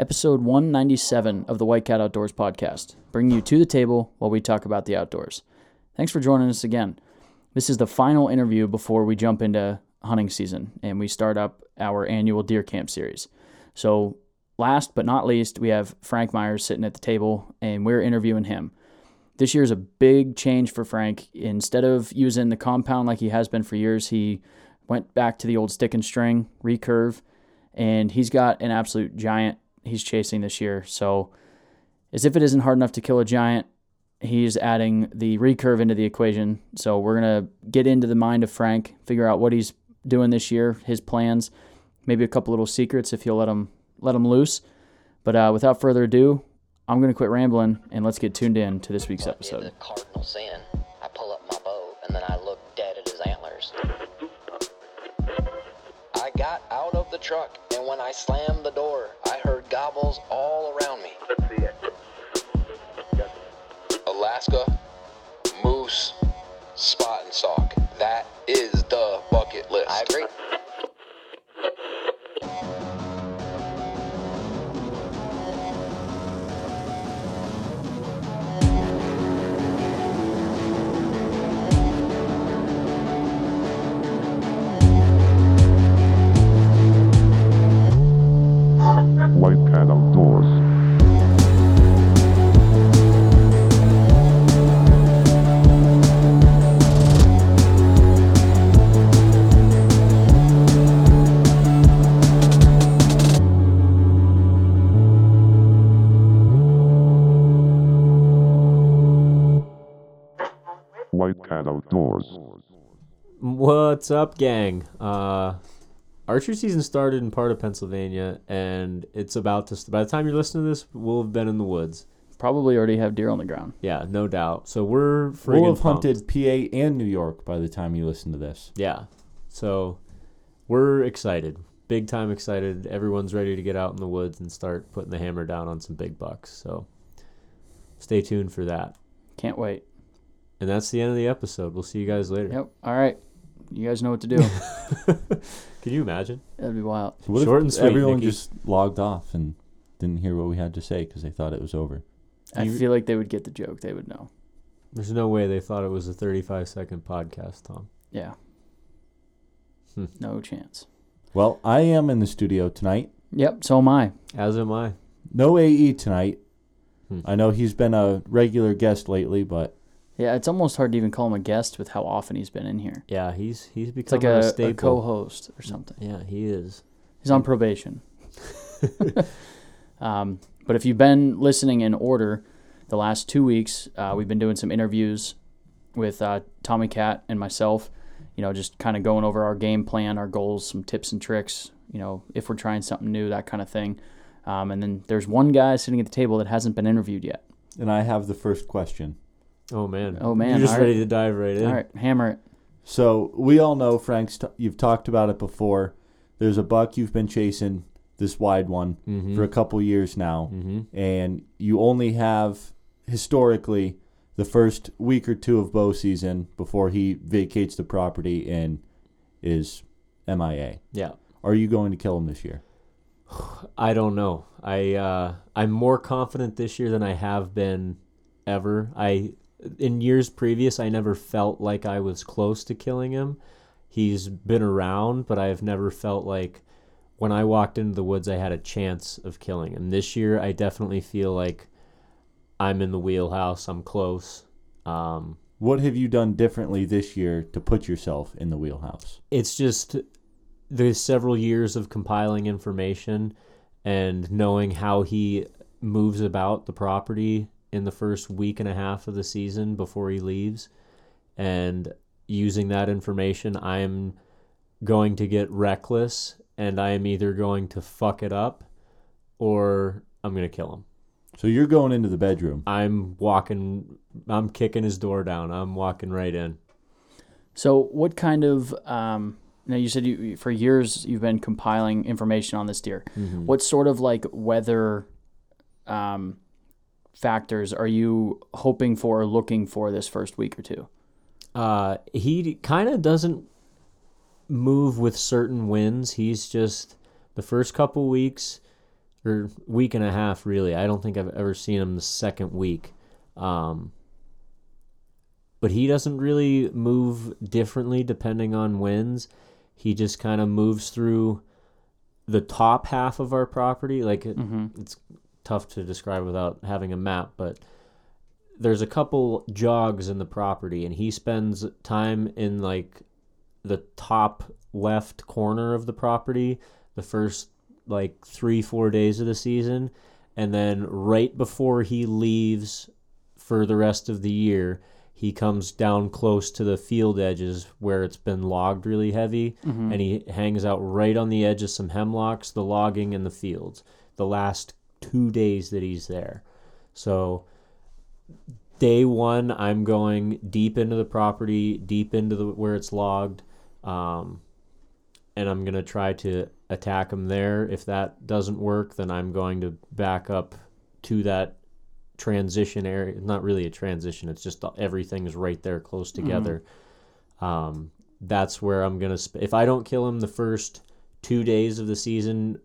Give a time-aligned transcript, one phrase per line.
[0.00, 4.40] episode 197 of the White Cat Outdoors podcast, bringing you to the table while we
[4.40, 5.42] talk about the outdoors.
[5.96, 6.98] Thanks for joining us again.
[7.54, 11.62] This is the final interview before we jump into hunting season and we start up
[11.78, 13.28] our annual deer camp series.
[13.74, 14.16] So,
[14.58, 18.44] last but not least, we have Frank Myers sitting at the table and we're interviewing
[18.44, 18.72] him.
[19.36, 21.28] This year is a big change for Frank.
[21.32, 24.42] Instead of using the compound like he has been for years, he
[24.88, 27.22] went back to the old stick and string recurve,
[27.72, 30.84] and he's got an absolute giant he's chasing this year.
[30.86, 31.30] So,
[32.12, 33.66] as if it isn't hard enough to kill a giant,
[34.20, 36.60] he's adding the recurve into the equation.
[36.76, 39.74] So, we're going to get into the mind of Frank, figure out what he's
[40.06, 41.50] doing this year, his plans,
[42.06, 43.68] maybe a couple little secrets if you'll let him
[44.00, 44.60] let him loose.
[45.22, 46.42] But uh, without further ado,
[46.86, 49.64] I'm going to quit rambling and let's get tuned in to this week's episode.
[49.64, 50.60] The cardinal sin.
[51.02, 53.72] I pull up my bow and then I look dead at his antlers.
[56.16, 60.18] I got out of the truck and when I slammed the door, I heard gobbles
[60.30, 61.10] all around me.
[61.28, 61.74] Let's see it.
[64.06, 64.78] Alaska,
[65.62, 66.14] moose,
[66.76, 67.74] spot and sock.
[67.98, 69.90] That is the bucket list.
[69.90, 70.24] I agree.
[114.04, 114.86] What's up, gang?
[115.00, 115.54] Uh,
[116.28, 119.90] archery season started in part of Pennsylvania, and it's about to.
[119.90, 122.04] By the time you're listening to this, we'll have been in the woods.
[122.36, 123.72] Probably already have deer on the ground.
[123.80, 124.68] Yeah, no doubt.
[124.68, 126.04] So we're friggin' We'll have pumped.
[126.04, 128.72] hunted PA and New York by the time you listen to this.
[128.76, 129.04] Yeah,
[129.48, 129.96] so
[130.68, 131.56] we're excited,
[131.88, 132.86] big time excited.
[132.86, 135.80] Everyone's ready to get out in the woods and start putting the hammer down on
[135.80, 136.50] some big bucks.
[136.50, 136.86] So
[138.00, 138.96] stay tuned for that.
[139.38, 139.84] Can't wait.
[140.60, 141.72] And that's the end of the episode.
[141.72, 142.50] We'll see you guys later.
[142.52, 142.68] Yep.
[142.82, 143.18] All right.
[143.74, 144.36] You guys know what to do.
[145.82, 146.40] Can you imagine?
[146.56, 147.14] That'd be wild.
[147.26, 148.26] So what if Short and sweet, everyone Nikki.
[148.26, 149.54] just logged off and
[149.98, 152.04] didn't hear what we had to say because they thought it was over?
[152.54, 153.80] I You- feel like they would get the joke.
[153.80, 154.30] They would know.
[154.92, 157.88] There's no way they thought it was a 35 second podcast, Tom.
[158.12, 158.34] Yeah.
[159.94, 160.04] Hmm.
[160.20, 160.86] No chance.
[161.32, 163.10] Well, I am in the studio tonight.
[163.32, 163.64] Yep.
[163.64, 164.12] So am I.
[164.36, 164.92] As am I.
[165.32, 166.38] No AE tonight.
[167.08, 167.20] Hmm.
[167.24, 169.76] I know he's been a regular guest lately, but
[170.16, 170.34] Yeah.
[170.34, 172.78] It's almost hard to even call him a guest with how often he's been in
[172.78, 173.04] here.
[173.08, 175.96] Yeah, he's he's It's become like a, a, a co-host or something.
[176.00, 176.82] Yeah, he is.
[177.20, 178.02] He's on probation.
[180.00, 182.44] um, but if you've been listening in order,
[182.88, 185.34] the last two weeks uh, we've been doing some interviews
[185.94, 187.90] with uh, Tommy Cat and myself.
[188.36, 191.22] You know, just kind of going over our game plan, our goals, some tips and
[191.22, 191.70] tricks.
[191.92, 194.00] You know, if we're trying something new, that kind of thing.
[194.46, 197.44] Um, and then there's one guy sitting at the table that hasn't been interviewed yet.
[197.78, 199.16] and I have the first question.
[199.72, 200.18] Oh man.
[200.20, 200.98] Oh, man, You're just all ready right.
[201.00, 201.66] to dive right in.
[201.66, 202.38] All right, hammer it.
[202.84, 204.36] So we all know Frank's.
[204.38, 205.94] T- you've talked about it before.
[206.38, 207.84] There's a buck you've been chasing,
[208.18, 209.34] this wide one, Mhm.
[209.34, 210.86] for a couple years now, Mhm.
[210.92, 212.72] and you only have
[213.06, 213.96] historically
[214.36, 218.80] the first week or two of bow season before he vacates the property and
[219.42, 219.82] is
[220.26, 220.80] MIA.
[220.92, 221.12] Yeah.
[221.42, 222.62] Are you going to kill him this year?
[223.78, 224.44] I don't know.
[224.62, 227.96] I uh, I'm more confident this year than I have been
[228.46, 228.90] ever.
[228.96, 229.34] I
[229.78, 233.38] in years previous I never felt like I was close to killing him.
[233.88, 236.62] He's been around, but I've never felt like
[237.16, 239.90] when I walked into the woods I had a chance of killing him.
[239.90, 241.68] This year I definitely feel like
[242.58, 243.68] I'm in the wheelhouse.
[243.68, 244.44] I'm close.
[244.84, 249.20] Um, What have you done differently this year to put yourself in the wheelhouse?
[249.30, 249.96] it's just
[250.70, 253.32] there's several years of compiling information
[253.84, 255.46] and knowing how he
[255.80, 260.10] moves about the property in the first week and a half of the season before
[260.10, 260.68] he leaves.
[261.36, 261.92] And
[262.26, 264.14] using that information i'm
[264.82, 268.64] going to get reckless and i am either going to fuck it up
[269.38, 270.84] or i'm going to kill him.
[271.36, 272.62] So you're going into the bedroom.
[272.66, 273.98] i'm walking
[274.28, 275.50] i'm kicking his door down.
[275.50, 276.58] I'm walking right in.
[277.56, 279.36] So, what kind of um,
[279.66, 283.04] now you said you for years you've been compiling information on this deer.
[283.46, 285.06] What sort of like weather
[285.86, 286.38] um,
[287.14, 290.88] factors are you hoping for or looking for this first week or two?
[291.54, 293.44] Uh, he kind of doesn't
[294.48, 296.12] move with certain winds.
[296.12, 296.96] He's just
[297.34, 298.60] the first couple weeks.
[299.24, 300.74] or week and a half really.
[300.74, 302.92] I don't think I've ever seen him the second week.
[303.36, 303.92] Um,
[305.60, 309.28] but he doesn't really move differently depending on winds.
[309.74, 311.40] He just kind of moves through
[312.28, 314.02] the top half of our property.
[314.02, 314.36] Like it,
[314.78, 314.96] it's
[315.44, 317.58] tough to describe without having a map, but
[318.58, 323.02] there's a couple jogs in the property, and he spends time in like
[323.64, 326.58] the top left corner of the property
[326.96, 327.48] the first
[327.86, 329.88] like three four days of the season
[330.36, 332.90] and then right before he leaves
[333.38, 334.80] for the rest of the year
[335.16, 339.92] he comes down close to the field edges where it's been logged really heavy mm-hmm.
[339.92, 343.30] and he hangs out right on the edge of some hemlocks the logging and the
[343.30, 343.84] fields.
[344.16, 344.74] The last
[345.10, 346.42] two days that he's there.
[346.94, 347.44] So
[348.78, 353.42] day one i'm going deep into the property deep into the where it's logged
[353.84, 354.40] um,
[355.36, 357.68] and i'm going to try to attack him there.
[357.68, 360.54] If that doesn't work then i'm going to back up
[361.02, 361.56] to that
[362.16, 363.20] transition area.
[363.20, 366.64] Not really a transition it's just everything's right there close together.
[367.40, 367.90] Um,
[368.20, 370.82] that's where i'm going to sp- if i don't kill him the first
[371.20, 372.58] two days of the season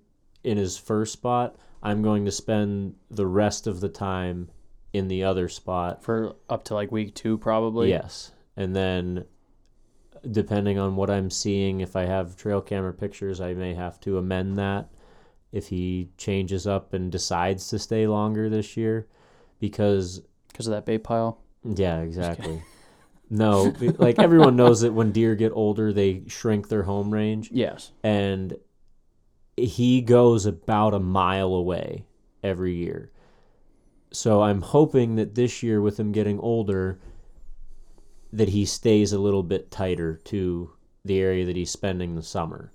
[0.43, 4.49] in his first spot i'm going to spend the rest of the time
[4.93, 7.89] in the other spot For up to like week two, probably.
[7.89, 8.31] Yes.
[8.57, 9.25] And then
[10.29, 14.17] depending on what I'm seeing, if I have trail camera pictures, I may have to
[14.17, 14.89] amend that
[15.51, 19.07] if he changes up and decides to stay longer this year
[19.59, 21.39] because Because of that bait pile.
[21.63, 22.61] yeah, exactly.
[23.29, 27.91] No, like everyone knows that when deer get older, they shrink their home range Yes.
[28.03, 28.57] and
[29.63, 32.05] he goes about a mile away
[32.43, 33.11] every year.
[34.11, 36.99] So I'm hoping that this year, with him getting older,
[38.33, 40.71] that he stays a little bit tighter to
[41.05, 42.71] the area that he's spending the summer.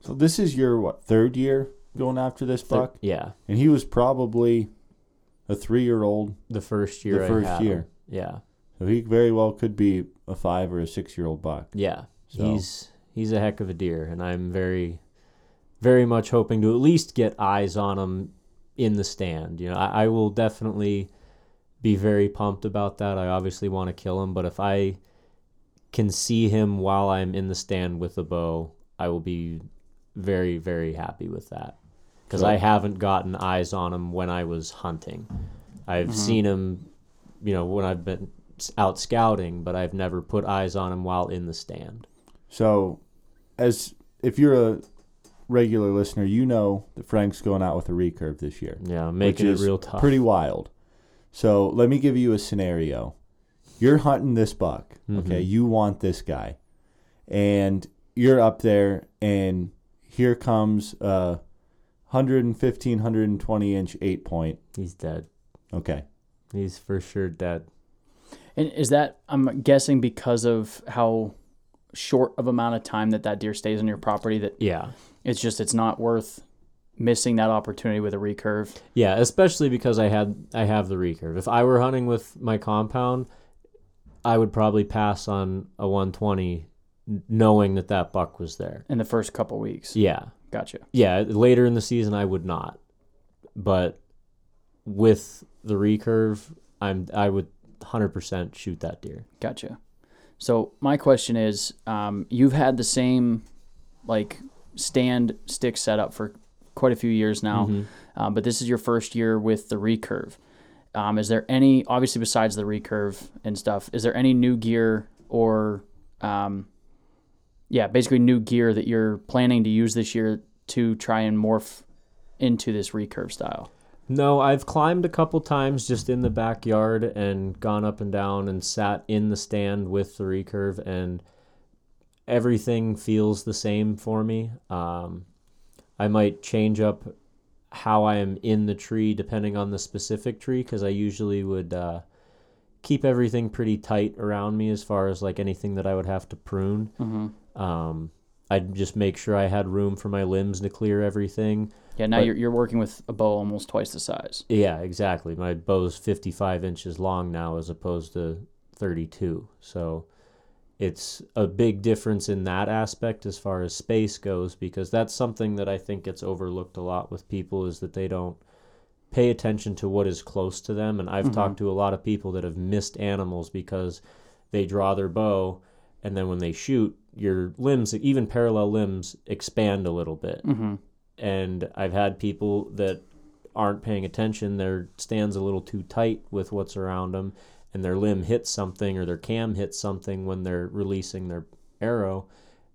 [0.00, 3.84] So this is your what third year going after this buck, Yeah, and he was
[3.84, 4.68] probably
[5.48, 7.18] a three-year-old, the first year.
[7.20, 7.74] The first year.
[7.78, 7.84] him.
[8.08, 8.38] Yeah,
[8.78, 11.68] so he very well could be a five or a six-year-old buck.
[11.74, 12.04] yeah.
[12.28, 15.00] So- He's he's a heck of a deer, and I'm very,
[15.80, 18.32] very much hoping to at least get eyes on him
[18.76, 19.60] in the stand.
[19.60, 21.08] You know, I, I will definitely
[21.82, 23.18] be very pumped about that.
[23.18, 24.96] I obviously want to kill him, but if I
[25.92, 29.60] can see him while I'm in the stand with the bow, I will be
[30.16, 31.78] very, very happy with that.
[32.26, 35.26] Because I haven't gotten eyes on him when I was hunting.
[35.88, 36.16] I've mm-hmm.
[36.16, 36.88] seen him,
[37.42, 38.30] you know, when I've been
[38.78, 42.06] out scouting, but I've never put eyes on him while in the stand.
[42.48, 43.00] So,
[43.58, 44.80] as if you're a
[45.50, 48.78] regular listener, you know that Frank's going out with a recurve this year.
[48.82, 50.00] Yeah, making which it is real tough.
[50.00, 50.70] Pretty wild.
[51.32, 53.14] So let me give you a scenario.
[53.78, 54.94] You're hunting this buck.
[55.08, 55.18] Mm-hmm.
[55.18, 56.56] Okay, you want this guy,
[57.28, 59.70] and you're up there, and
[60.02, 61.40] here comes a
[62.10, 64.58] 115, 120 inch eight point.
[64.76, 65.26] He's dead.
[65.72, 66.04] Okay,
[66.52, 67.66] He's for sure dead.
[68.56, 71.34] And is that I'm guessing because of how
[71.94, 74.90] short of amount of time that that deer stays on your property that Yeah.
[75.24, 76.42] It's just it's not worth
[76.98, 78.76] missing that opportunity with a recurve.
[78.94, 81.38] Yeah, especially because I had I have the recurve.
[81.38, 83.26] If I were hunting with my compound,
[84.24, 86.66] I would probably pass on a 120
[87.28, 88.84] knowing that that buck was there.
[88.88, 89.96] in the first couple weeks.
[89.96, 90.26] Yeah.
[90.50, 90.78] Gotcha.
[90.92, 92.78] Yeah, later in the season I would not.
[93.56, 94.00] But
[94.84, 97.46] with the recurve, I'm I would
[97.80, 99.24] 100% shoot that deer.
[99.40, 99.78] Gotcha.
[100.38, 103.44] So my question is, um, you've had the same
[104.06, 104.40] like
[104.74, 106.34] stand stick setup for
[106.74, 107.66] quite a few years now,
[108.16, 110.36] um, but this is your first year with the recurve.
[110.94, 115.08] Um, is there any, obviously besides the recurve and stuff, is there any new gear
[115.28, 115.84] or,
[116.20, 116.66] um,
[117.68, 121.82] yeah, basically new gear that you're planning to use this year to try and morph
[122.38, 123.70] into this recurve style?
[124.08, 128.48] No, I've climbed a couple times just in the backyard and gone up and down
[128.48, 131.22] and sat in the stand with the recurve, and
[132.30, 134.52] everything feels the same for me.
[134.70, 135.26] Um,
[135.98, 137.02] I might change up
[137.72, 141.74] how I am in the tree depending on the specific tree because I usually would
[141.74, 142.00] uh,
[142.82, 146.28] keep everything pretty tight around me as far as like anything that I would have
[146.30, 146.90] to prune.
[146.98, 147.60] Mm-hmm.
[147.60, 148.10] Um,
[148.50, 151.72] I'd just make sure I had room for my limbs to clear everything.
[151.96, 154.44] Yeah, now But- you're, you're working with a bow almost twice the size.
[154.48, 155.34] Yeah, exactly.
[155.34, 158.46] My bow's 55 inches long now as opposed to
[158.76, 159.48] 32.
[159.60, 160.06] So
[160.80, 165.56] it's a big difference in that aspect as far as space goes because that's something
[165.56, 168.36] that I think gets overlooked a lot with people is that they don't
[169.10, 170.98] pay attention to what is close to them.
[170.98, 174.00] And I've talked to a lot of people that have missed animals because
[174.52, 175.60] they draw their bow
[176.02, 180.76] and then when they shoot, your limbs, even parallel limbs, expand a little bit Mm-hmm.
[181.18, 183.02] and I've had people that
[183.54, 184.56] aren't paying attention.
[184.56, 187.32] Their stand's a little too tight with what's around them,
[187.72, 191.46] and their limb hits something or their cam hits something when they're releasing their
[191.80, 192.26] arrow,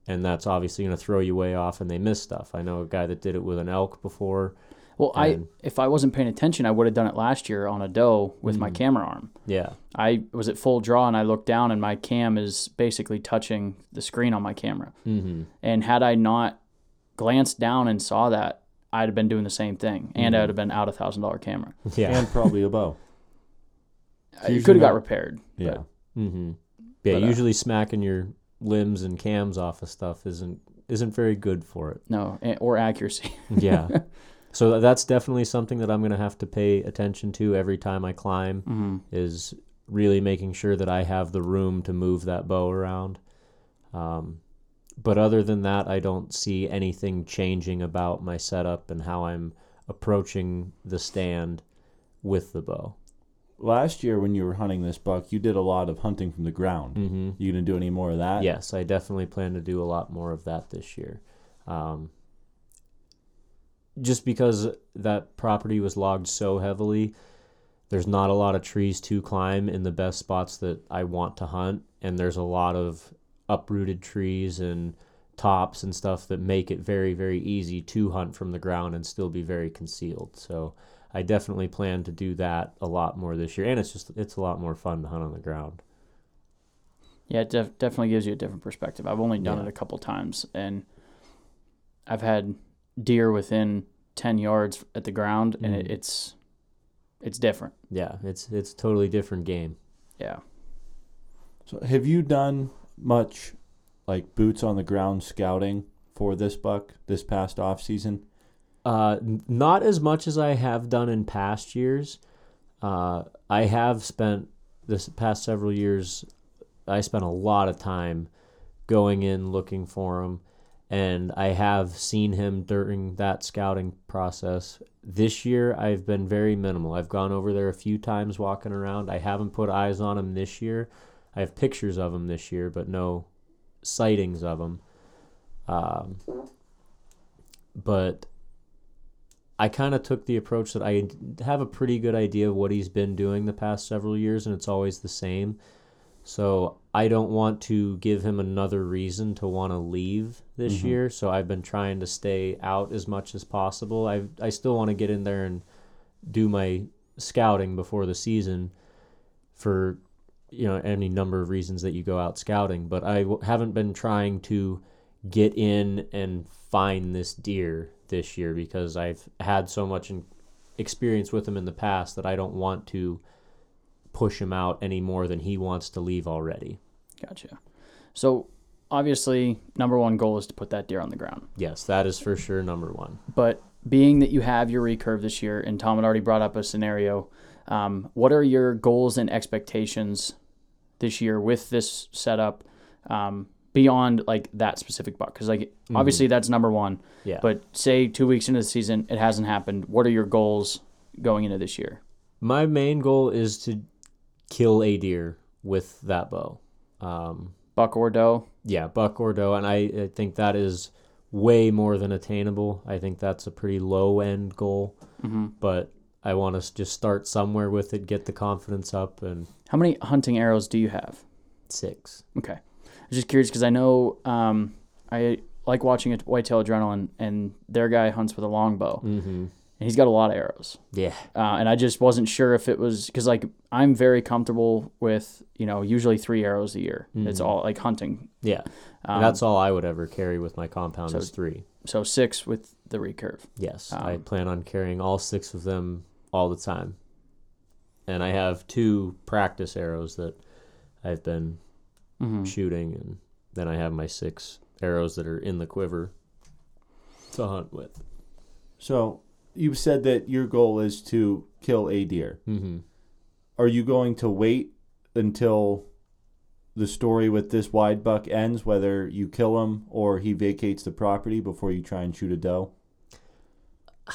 [0.07, 2.51] and that's obviously going to throw you way off, and they miss stuff.
[2.53, 4.55] I know a guy that did it with an elk before.
[4.97, 7.81] Well, I if I wasn't paying attention, I would have done it last year on
[7.81, 9.31] a doe with my camera arm.
[9.45, 13.19] Yeah, I was at full draw and I looked down and my cam is basically
[13.19, 14.93] touching the screen on my camera.
[15.05, 15.43] mm-hmm.
[15.61, 16.61] And had I not
[17.17, 18.61] glanced down and saw that,
[18.93, 21.21] I'd have been doing the same thing, and I would have been out a thousand
[21.21, 21.73] dollar camera.
[21.95, 22.95] yeah, and probably a bow.
[24.43, 25.39] It usually could have got repaired.
[25.57, 25.77] Yeah.
[26.17, 26.51] mm-hmm.
[27.03, 27.13] yeah.
[27.13, 28.27] But, uh, usually smacking your
[28.59, 32.01] limbs and cams off of stuff isn't isn't very good for it.
[32.09, 33.33] no, or accuracy.
[33.49, 33.87] Yeah.
[34.51, 38.05] so that's definitely something that I'm going to have to pay attention to every time
[38.05, 39.53] I climb hmm is
[39.87, 43.19] really making sure that I have the room to move that bow around.
[43.93, 44.39] Um,
[44.97, 49.53] but other than that, I don't see anything changing about my setup and how I'm
[49.87, 51.61] approaching the stand
[52.23, 52.95] with the bow.
[53.57, 56.43] Last year when you were hunting this buck, you did a lot of hunting from
[56.43, 56.95] the ground.
[56.95, 57.29] Mm-hmm.
[57.37, 58.43] You gonna do any more of that?
[58.43, 61.21] Yes, I definitely plan to do a lot more of that this year.
[61.65, 62.09] Um,
[64.01, 67.15] just because that property was logged so heavily,
[67.89, 71.37] there's not a lot of trees to climb in the best spots that I want
[71.37, 73.13] to hunt, and there's a lot of
[73.47, 74.95] uprooted trees and
[75.37, 79.05] tops and stuff that make it very, very easy to hunt from the ground and
[79.05, 80.35] still be very concealed.
[80.35, 80.73] So
[81.15, 84.35] I definitely plan to do that a lot more this year, and it's just it's
[84.35, 85.81] a lot more fun to hunt on the ground.
[87.29, 89.07] Yeah, it def- definitely gives you a different perspective.
[89.07, 89.63] I've only done Yeah.
[89.63, 90.85] it a couple times, and
[92.05, 92.55] I've had
[93.01, 95.91] deer within ten yards at the ground, and it, Mhm.
[95.91, 96.35] it's
[97.21, 97.73] it's different.
[97.89, 99.77] Yeah, it's it's a totally different game.
[100.19, 100.39] Yeah.
[101.65, 103.53] So have you done much
[104.05, 108.25] like boots on the ground scouting for this buck this past off season?
[108.85, 112.19] Uh, not as much as I have done in past years.
[112.83, 114.47] Uh, I have spent
[114.87, 116.23] this past several years.
[116.87, 118.27] I spent a lot of time
[118.85, 120.39] going in looking for him,
[120.91, 124.83] and I have seen him during that scouting process.
[125.03, 126.93] This year, I've been very minimal.
[126.93, 129.09] I've gone over there a few times walking around.
[129.09, 130.89] I haven't put eyes on him this year.
[131.35, 133.25] I have pictures of him this year, but no
[133.81, 134.79] sightings of him.
[135.67, 136.17] Um,
[137.75, 138.27] but
[139.57, 141.07] I kind of took the approach that I
[141.43, 144.53] have a pretty good idea of what he's been doing the past several years, and
[144.53, 145.59] it's always the same.
[146.23, 150.87] So I don't want to give him another reason to want to leave this mm-hmm.
[150.87, 151.09] year.
[151.09, 154.07] So I've been trying to stay out as much as possible.
[154.07, 155.61] I I still want to get in there and
[156.29, 156.83] do my
[157.17, 158.71] scouting before the season
[159.53, 159.99] for
[160.49, 163.73] you know any number of reasons that you go out scouting, but I w- haven't
[163.73, 164.81] been trying to
[165.29, 170.11] get in and find this deer this year because I've had so much
[170.77, 173.19] experience with him in the past that I don't want to
[174.13, 176.79] push him out any more than he wants to leave already.
[177.21, 177.59] Gotcha.
[178.13, 178.47] So
[178.91, 181.47] obviously, number one goal is to put that deer on the ground.
[181.57, 183.19] Yes, that is for sure number one.
[183.33, 186.55] But being that you have your recurve this year, and Tom had already brought up
[186.55, 187.29] a scenario,
[187.67, 190.33] um, what are your goals and expectations
[190.99, 192.63] this year with this setup
[193.09, 195.33] um, beyond like that specific buck?
[195.35, 196.99] Because like obviously that's number one.
[197.23, 197.39] Yeah.
[197.41, 199.85] But say two weeks into the season, it hasn't happened.
[199.85, 200.79] What are your goals
[201.21, 202.01] going into this year?
[202.41, 203.81] My main goal is to
[204.49, 206.59] kill a deer with that bow.
[207.01, 208.47] Um, Buck or doe?
[208.63, 210.91] yeah, buck or doe, and I, I think that is
[211.31, 212.81] way more than attainable.
[212.87, 215.47] I think that's a pretty low end goal, Mm-hmm.
[215.59, 215.91] but
[216.23, 219.97] I want to just start somewhere with it, get the confidence up, and How many
[220.01, 221.23] hunting arrows do you have?
[221.69, 222.23] six.
[222.37, 222.59] Okay.
[223.05, 224.73] I was just curious because I know um,
[225.11, 229.29] I like watching a Whitetail Adrenaline, and their guy hunts with a longbow, Mm-hmm.
[229.29, 230.77] and he's got a lot of arrows.
[230.91, 234.91] Yeah, Uh, and I just wasn't sure if it was because like I'm very comfortable
[234.99, 237.07] with you know usually three arrows a year.
[237.15, 238.29] It's all like hunting.
[238.41, 238.61] yeah.
[239.07, 241.63] Um, that's all I would ever carry with my compound so- is three.
[241.85, 243.41] So six with the recurve.
[243.57, 246.95] Yes, I Um, plan on carrying all six of them all the time.
[248.07, 250.33] And I have two practice arrows that
[251.03, 251.59] I've been
[252.21, 252.45] Mm-hmm.
[252.45, 253.17] shooting, and
[253.53, 256.11] then I have my six arrows that are in the quiver
[257.33, 258.01] to hunt with.
[258.77, 259.21] So
[259.53, 262.39] you've said that your goal is to kill a deer.
[262.47, 262.79] Mm-hmm.
[263.57, 264.71] Are you going to wait
[265.13, 265.85] until
[266.75, 270.91] the story with this wide buck ends, whether you kill him or he vacates the
[270.91, 272.71] property before you try and shoot a doe?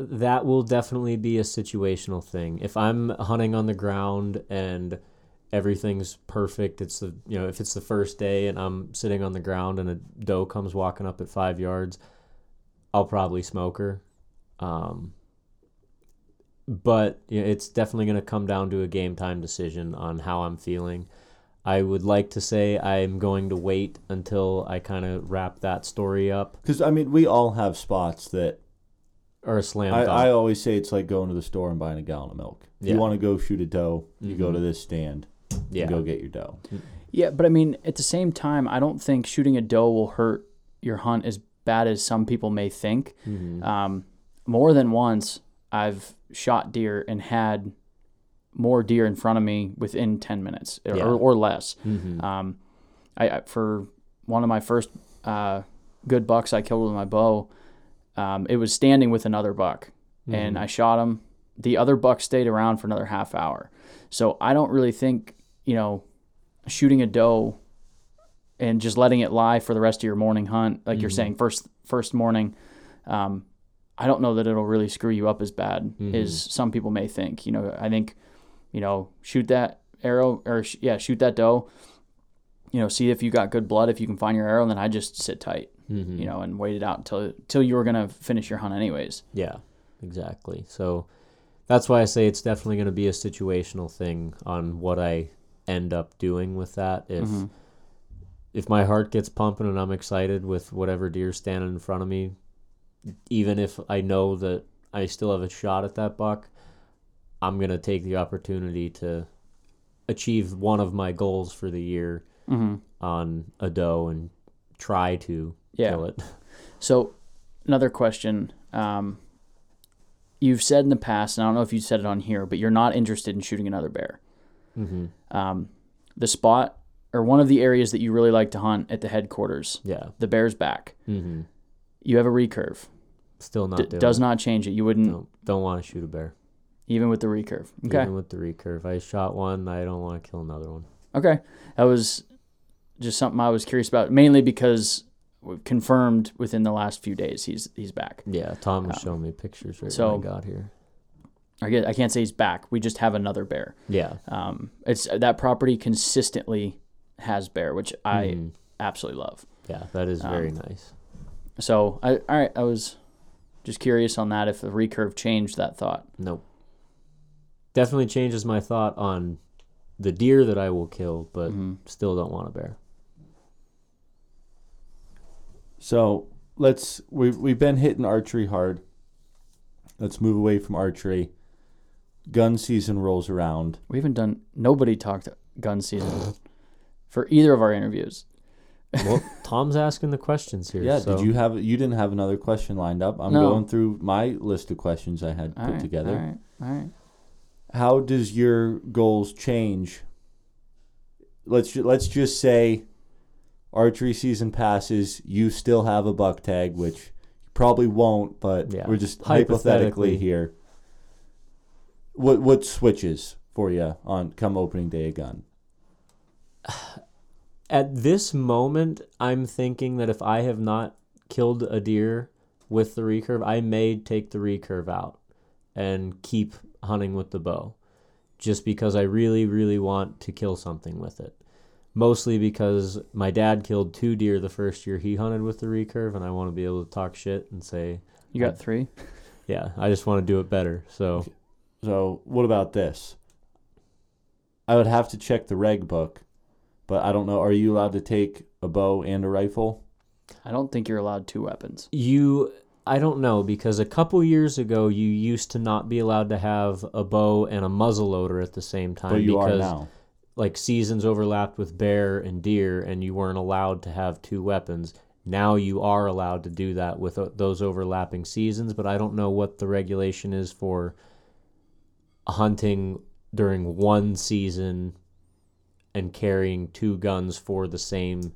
[0.00, 2.60] That will definitely be a situational thing.
[2.60, 5.00] If I'm hunting on the ground and
[5.52, 9.32] everything's perfect, it's the you know if it's the first day and I'm sitting on
[9.32, 11.98] the ground and a doe comes walking up at five yards,
[12.92, 14.02] I'll probably smoke her.
[14.60, 15.14] Um,
[16.66, 20.18] but you know, it's definitely going to come down to a game time decision on
[20.20, 21.06] how I'm feeling.
[21.64, 25.84] I would like to say I'm going to wait until I kind of wrap that
[25.84, 28.60] story up Because I mean, we all have spots that
[29.44, 30.04] are a slam I.
[30.04, 32.66] I always say it's like going to the store and buying a gallon of milk.
[32.80, 32.94] If Yeah.
[32.94, 34.54] you want to go shoot a doe, you go Mhm.
[34.54, 35.26] to this stand.
[35.70, 35.82] Yeah.
[35.84, 36.58] and go get your doe.
[37.10, 40.08] Yeah, but I mean, at the same time, I don't think shooting a doe will
[40.08, 40.46] hurt
[40.82, 43.14] your hunt as bad as some people may think.
[43.26, 43.62] Mhm.
[43.64, 44.04] Um,
[44.46, 45.40] more than once,
[45.72, 47.72] I've shot deer and had
[48.54, 51.04] more deer in front of me within 10 minutes or, Yeah.
[51.04, 51.76] or less.
[51.86, 52.22] Mhm.
[52.22, 52.58] Um,
[53.16, 53.86] I, I for
[54.24, 54.90] one of my first
[55.24, 55.62] uh,
[56.06, 57.48] good bucks I killed with my bow,
[58.16, 59.90] um, it was standing with another buck,
[60.30, 61.20] and I shot him.
[61.56, 63.70] The other buck stayed around for another half hour.
[64.10, 65.34] So I don't really think
[65.68, 66.02] you know
[66.66, 67.58] shooting a doe
[68.58, 71.34] and just letting it lie for the rest of your morning hunt, like you're saying
[71.36, 72.54] first first morning.
[73.06, 73.44] Um,
[73.96, 77.06] I don't know that it'll really screw you up as bad as some people may
[77.08, 77.46] think.
[77.46, 78.14] You know, I think,
[78.72, 81.68] you know, shoot that arrow or sh- yeah, shoot that doe.
[82.70, 83.88] You know, see if you got good blood.
[83.88, 85.70] If you can find your arrow, then I just sit tight.
[85.90, 86.18] Mhm.
[86.18, 89.22] You know, and wait it out until until you were gonna finish your hunt anyways.
[89.34, 89.56] Yeah,
[90.02, 90.64] exactly.
[90.68, 91.06] So
[91.66, 95.28] that's why I say it's definitely going to be a situational thing on what I
[95.68, 97.04] end up doing with that.
[97.08, 97.46] If Mm-hmm.
[98.54, 102.08] if my heart gets pumping and I'm excited with whatever deer standing in front of
[102.08, 102.32] me,
[103.30, 106.48] even if I know that I still have a shot at that buck,
[107.42, 109.26] I'm going to take the opportunity to
[110.08, 112.76] achieve one of my goals for the year Mm-hmm.
[113.04, 114.30] on a doe and
[114.78, 115.90] try to Yeah.
[115.90, 116.22] kill it.
[116.80, 117.14] So,
[117.66, 118.52] another question.
[118.72, 119.18] Um,
[120.40, 122.46] you've said in the past, and I don't know if you said it on here,
[122.46, 124.20] but you're not interested in shooting another bear.
[124.84, 125.68] Hmm Um,
[126.16, 126.78] the spot
[127.12, 130.08] or one of the areas that you really like to hunt at the headquarters, Yeah.
[130.18, 130.94] the bear's back.
[131.06, 131.42] hmm
[132.02, 132.86] You have a recurve.
[133.38, 134.20] Still not D- does it.
[134.20, 134.72] not change it.
[134.72, 136.34] You wouldn't No, don't want to shoot a bear.
[136.86, 137.70] even with the recurve.
[137.86, 138.02] Okay.
[138.02, 139.68] Even with the recurve, I shot one.
[139.68, 140.84] I don't want to kill another one.
[141.14, 141.40] Okay.
[141.76, 142.24] That was
[143.00, 145.04] just something I was curious about, mainly because
[145.40, 148.22] we've confirmed within the last few days he's he's back.
[148.26, 150.70] Yeah, Tom was showing me pictures right so- when I got here.
[151.60, 152.64] I get I can't say he's back.
[152.70, 153.74] We just have another bear.
[153.88, 156.78] Yeah, Um, it's that property consistently
[157.18, 158.50] has bear, which I Mhm.
[158.78, 159.44] absolutely love.
[159.68, 160.92] yeah, that is very Um, nice.
[161.58, 162.96] So I all right, I was
[163.64, 166.06] just curious on that if the recurve changed that thought.
[166.16, 166.44] Nope.
[167.74, 169.38] Definitely changes my thought on
[169.98, 171.74] the deer that I will kill, but Mm-hmm.
[171.86, 172.76] still don't want a bear.
[175.78, 178.80] So let's we've we've been hitting archery hard.
[179.98, 181.30] Let's move away from archery.
[182.30, 183.78] Gun season rolls around.
[183.88, 185.28] We haven't done nobody talked
[185.60, 186.34] gun season
[187.08, 188.24] for either of our interviews.
[189.04, 190.82] Well, Tom's asking the questions here.
[190.82, 193.20] Yeah, so did you have you didn't have another question lined up?
[193.20, 193.50] I'm No.
[193.50, 196.10] going through my list of questions I had All put right, together.
[196.10, 196.38] All right.
[196.62, 196.90] All right.
[197.74, 200.00] How does your goals change?
[201.44, 202.84] Let's let's just say
[203.74, 207.12] archery season passes, you still have a buck tag, which you
[207.52, 208.86] probably won't, but Yeah.
[208.88, 210.16] we're just hypothetically Hypothetically.
[210.18, 210.54] here.
[212.18, 215.44] What what switches for you on come opening day again?
[217.70, 220.96] At this moment, I'm thinking that if I have not
[221.28, 222.28] killed a deer
[222.68, 225.20] with the recurve, I may take the recurve out
[225.76, 227.76] and keep hunting with the bow.
[228.36, 231.36] Just because I really, really want to kill something with it.
[231.94, 236.16] Mostly because my dad killed two deer the first year he hunted with the recurve,
[236.16, 238.00] and I want to be able to talk shit and say,
[238.32, 238.88] You got mm, three.
[239.46, 240.84] yeah, I just want to do it better.
[240.88, 241.24] So,
[241.84, 243.16] So what about this?
[244.66, 246.22] I would have to check the reg book,
[246.86, 247.40] but I don't know.
[247.40, 249.84] Are you allowed to take a bow and a rifle?
[250.44, 251.88] I don't think you're allowed two weapons.
[251.90, 252.52] You,
[252.86, 256.38] I don't know because a couple years ago you used to not be allowed to
[256.38, 259.60] have a bow and a muzzle loader at the same time But you are because
[259.60, 259.88] now.
[260.36, 264.92] like seasons overlapped with bear and deer and you weren't allowed to have two weapons.
[265.24, 269.14] Now you are allowed to do that with uh, those overlapping seasons, but I don't
[269.14, 270.94] know what the regulation is for
[272.28, 273.00] hunting
[273.34, 274.94] during one season
[275.94, 278.32] and carrying two guns for the same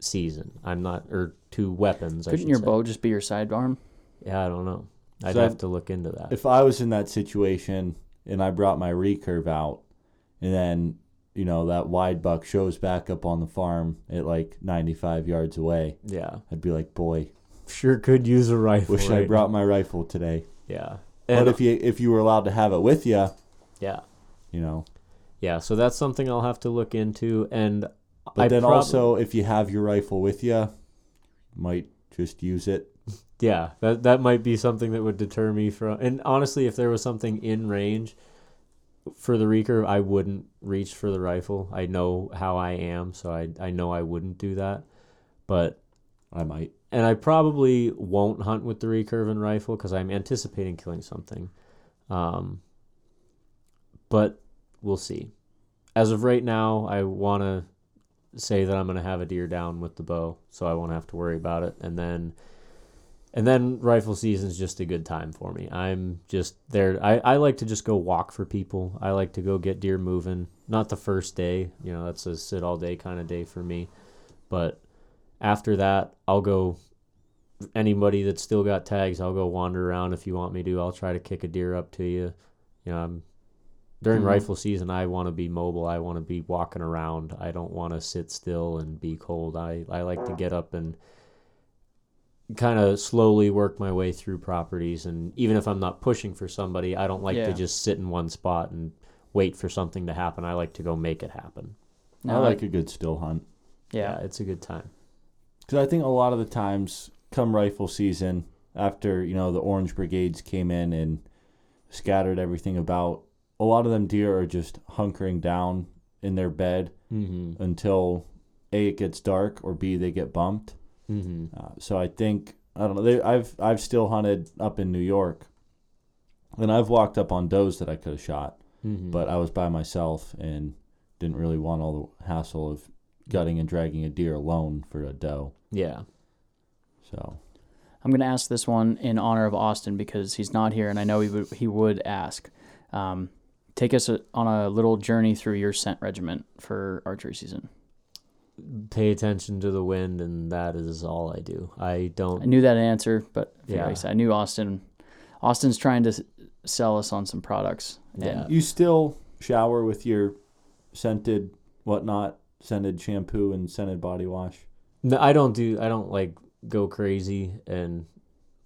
[0.00, 0.52] season.
[0.64, 2.26] I'm not or two weapons.
[2.26, 2.64] Couldn't should your say.
[2.64, 3.78] bow just be your sidearm?
[4.24, 4.86] Yeah, I don't know.
[5.24, 6.32] I'd So have I've- to look into that.
[6.32, 9.80] If I was in that situation and I brought my recurve out,
[10.42, 10.98] and then
[11.34, 15.56] you know that wide buck shows back up on the farm at like 95 yards
[15.56, 17.30] away, yeah, I'd be like, boy,
[17.66, 18.94] sure could use a rifle.
[18.96, 20.44] wish I brought my rifle today.
[20.68, 23.30] Yeah, But if you if you were allowed to have it with you,
[23.80, 24.00] yeah,
[24.50, 24.84] you know.
[25.40, 25.58] yeah.
[25.58, 27.48] So that's something I'll have to look into.
[27.50, 27.86] And
[28.34, 30.70] But I then prob- also, if you have your rifle with you,
[31.54, 32.96] might just use it
[33.40, 36.00] yeah, that that might be something that would deter me from.
[36.00, 38.16] And honestly, if there was something in range
[39.16, 41.68] for the recurve, I wouldn't reach for the rifle.
[41.72, 44.84] I know how I am, so I I know I wouldn't do that.
[45.46, 45.80] But
[46.32, 46.72] I might.
[46.92, 51.50] And I probably won't hunt with the recurve and rifle because I'm anticipating killing something.
[52.08, 52.62] Um,
[54.08, 54.40] but
[54.82, 55.32] we'll see.
[55.94, 57.64] As of right now, I want to
[58.40, 60.92] say that I'm going to have a deer down with the bow, so I won't
[60.92, 61.74] have to worry about it.
[61.80, 62.34] And then,
[63.34, 65.68] and then rifle season's just a good time for me.
[65.70, 67.02] I'm just there.
[67.02, 68.98] I, I like to just go walk for people.
[69.00, 70.46] I like to go get deer moving.
[70.68, 73.62] Not the first day, you know, that's a sit all day kind of day for
[73.62, 73.88] me.
[74.48, 74.80] But
[75.40, 76.76] after that, I'll go.
[77.74, 80.78] Anybody that's still got tags, I'll go wander around if you want me to.
[80.78, 82.34] I'll try to kick a deer up to you.
[82.84, 83.22] You know, I'm
[84.02, 84.26] during Mhm.
[84.26, 84.90] rifle season.
[84.90, 85.86] I want to be mobile.
[85.86, 87.34] I want to be walking around.
[87.40, 89.56] I don't want to sit still and be cold.
[89.56, 90.96] I I like to get up and
[92.56, 95.06] kind of slowly work my way through properties.
[95.06, 97.46] And even if I'm not pushing for somebody, I don't like Yeah.
[97.46, 98.92] to just sit in one spot and
[99.32, 100.44] wait for something to happen.
[100.44, 101.74] I like to go make it happen.
[102.24, 103.44] I No, like a good still hunt.
[103.92, 104.18] yeah.
[104.18, 104.90] it's a good time.
[105.66, 109.58] Because I think a lot of the times, come rifle season, after you know the
[109.58, 111.20] Orange Brigades came in and
[111.90, 113.22] scattered everything about,
[113.58, 115.86] a lot of them deer are just hunkering down
[116.22, 117.62] in their bed Mm-hmm.
[117.62, 118.26] until
[118.72, 120.74] a it gets dark or b they get bumped.
[121.08, 121.56] Mm-hmm.
[121.56, 123.02] Uh, so I think I don't know.
[123.02, 125.46] They, I've I've still hunted up in New York,
[126.58, 129.10] and I've walked up on does that I could have shot, Mm-hmm.
[129.12, 130.74] but I was by myself and
[131.20, 132.88] didn't really want all the hassle of
[133.28, 135.52] gutting and dragging a deer alone for a doe.
[135.70, 136.02] yeah,
[137.10, 137.38] So
[138.04, 140.98] I'm going to ask this one in honor of Austin because he's not here, and
[140.98, 142.50] I know he would he would ask.
[142.92, 143.30] Um,
[143.74, 147.68] take us a, on a little journey through your scent regiment for archery season.
[148.90, 151.70] pay attention to the wind, and that is all I do.
[151.78, 152.42] I don't.
[152.42, 153.78] I knew that answer, but yeah.
[153.78, 153.86] Yeah.
[153.88, 154.80] I, said, I knew Austin.
[155.42, 156.24] Austin's trying to
[156.64, 157.98] sell us on some products.
[158.16, 158.46] Yeah.
[158.48, 160.34] you still shower with your
[160.92, 161.50] scented
[161.84, 164.58] whatnot, scented shampoo and scented body wash.
[165.02, 165.78] No, I don't do.
[165.80, 166.36] I don't like
[166.68, 168.06] go crazy and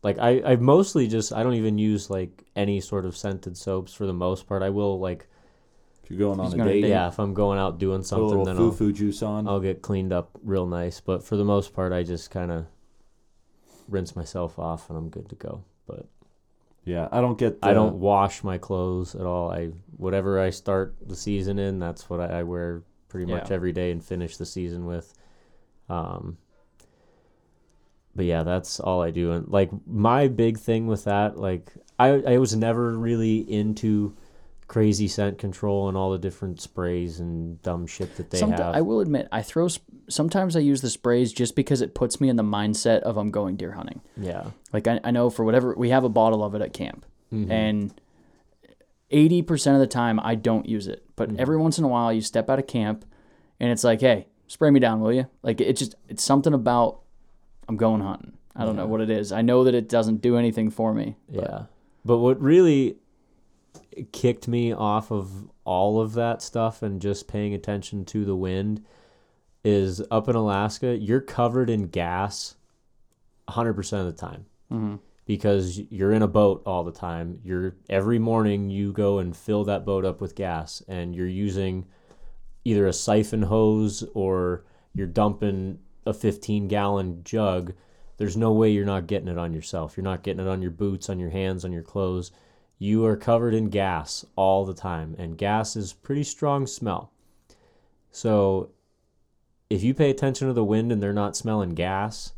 [0.03, 0.43] like I.
[0.45, 1.33] I mostly just.
[1.33, 4.63] I don't even use like any sort of scented soaps for the most part.
[4.63, 5.29] I will like.
[6.03, 6.89] If you're going He's on a date, date.
[6.89, 9.47] Yeah, if I'm going out doing put a something, then foo I'll, foo juice on.
[9.47, 11.01] I'll get cleaned up real nice.
[11.01, 12.67] But for the most part, I just kind of
[13.89, 15.63] rinse myself off and I'm good to go.
[15.87, 16.07] But
[16.85, 17.61] yeah, I don't get.
[17.61, 19.53] The, I don't wash my clothes at all.
[19.53, 23.73] I whatever I start the season in, that's what I, I wear pretty much every
[23.73, 25.13] day and finish the season with.
[25.91, 26.39] Um,
[28.17, 29.33] but yeah, that's all I do.
[29.33, 34.15] And like my big thing with that, like I I was never really into
[34.67, 38.75] crazy scent control and all the different sprays and dumb shit that they Somet- have.
[38.75, 39.69] I will admit, I throw.
[39.71, 43.17] Sp- sometimes I use the sprays just because it puts me in the mindset of
[43.17, 44.01] I'm going deer hunting.
[44.17, 44.45] yeah.
[44.73, 47.51] Like I, I know for whatever we have a bottle of it at camp, Mhm.
[47.51, 48.01] and
[49.11, 51.05] eighty percent of the time I don't use it.
[51.17, 53.05] But every once in a while, you step out of camp,
[53.59, 55.27] and it's like, hey, spray me down, will you?
[55.43, 57.01] Like it just it's something about
[57.69, 58.33] I'm going hunting.
[58.57, 59.31] I don't know what it is.
[59.33, 61.17] I know that it doesn't do anything for me.
[61.29, 61.63] but- Yeah.
[62.05, 62.97] But what really
[64.13, 68.83] kicked me off of all of that stuff and just paying attention to the wind
[69.65, 72.57] is up in Alaska, you're covered in gas
[73.49, 74.47] 100% of the time.
[74.73, 74.99] Mhm.
[75.31, 77.39] Because you're in a boat all the time.
[77.45, 81.87] You're every morning you go and fill that boat up with gas and you're using
[82.65, 87.75] either a siphon hose or you're dumping a 15 gallon jug
[88.21, 89.97] there's no way you're not getting it on yourself.
[89.97, 92.33] You're not getting it on your boots, on your hands, on your clothes.
[92.79, 97.13] You are covered in gas all the time, and gas is pretty strong smell.
[98.11, 98.73] So
[99.71, 102.35] if you pay attention to the wind and they're not smelling gas,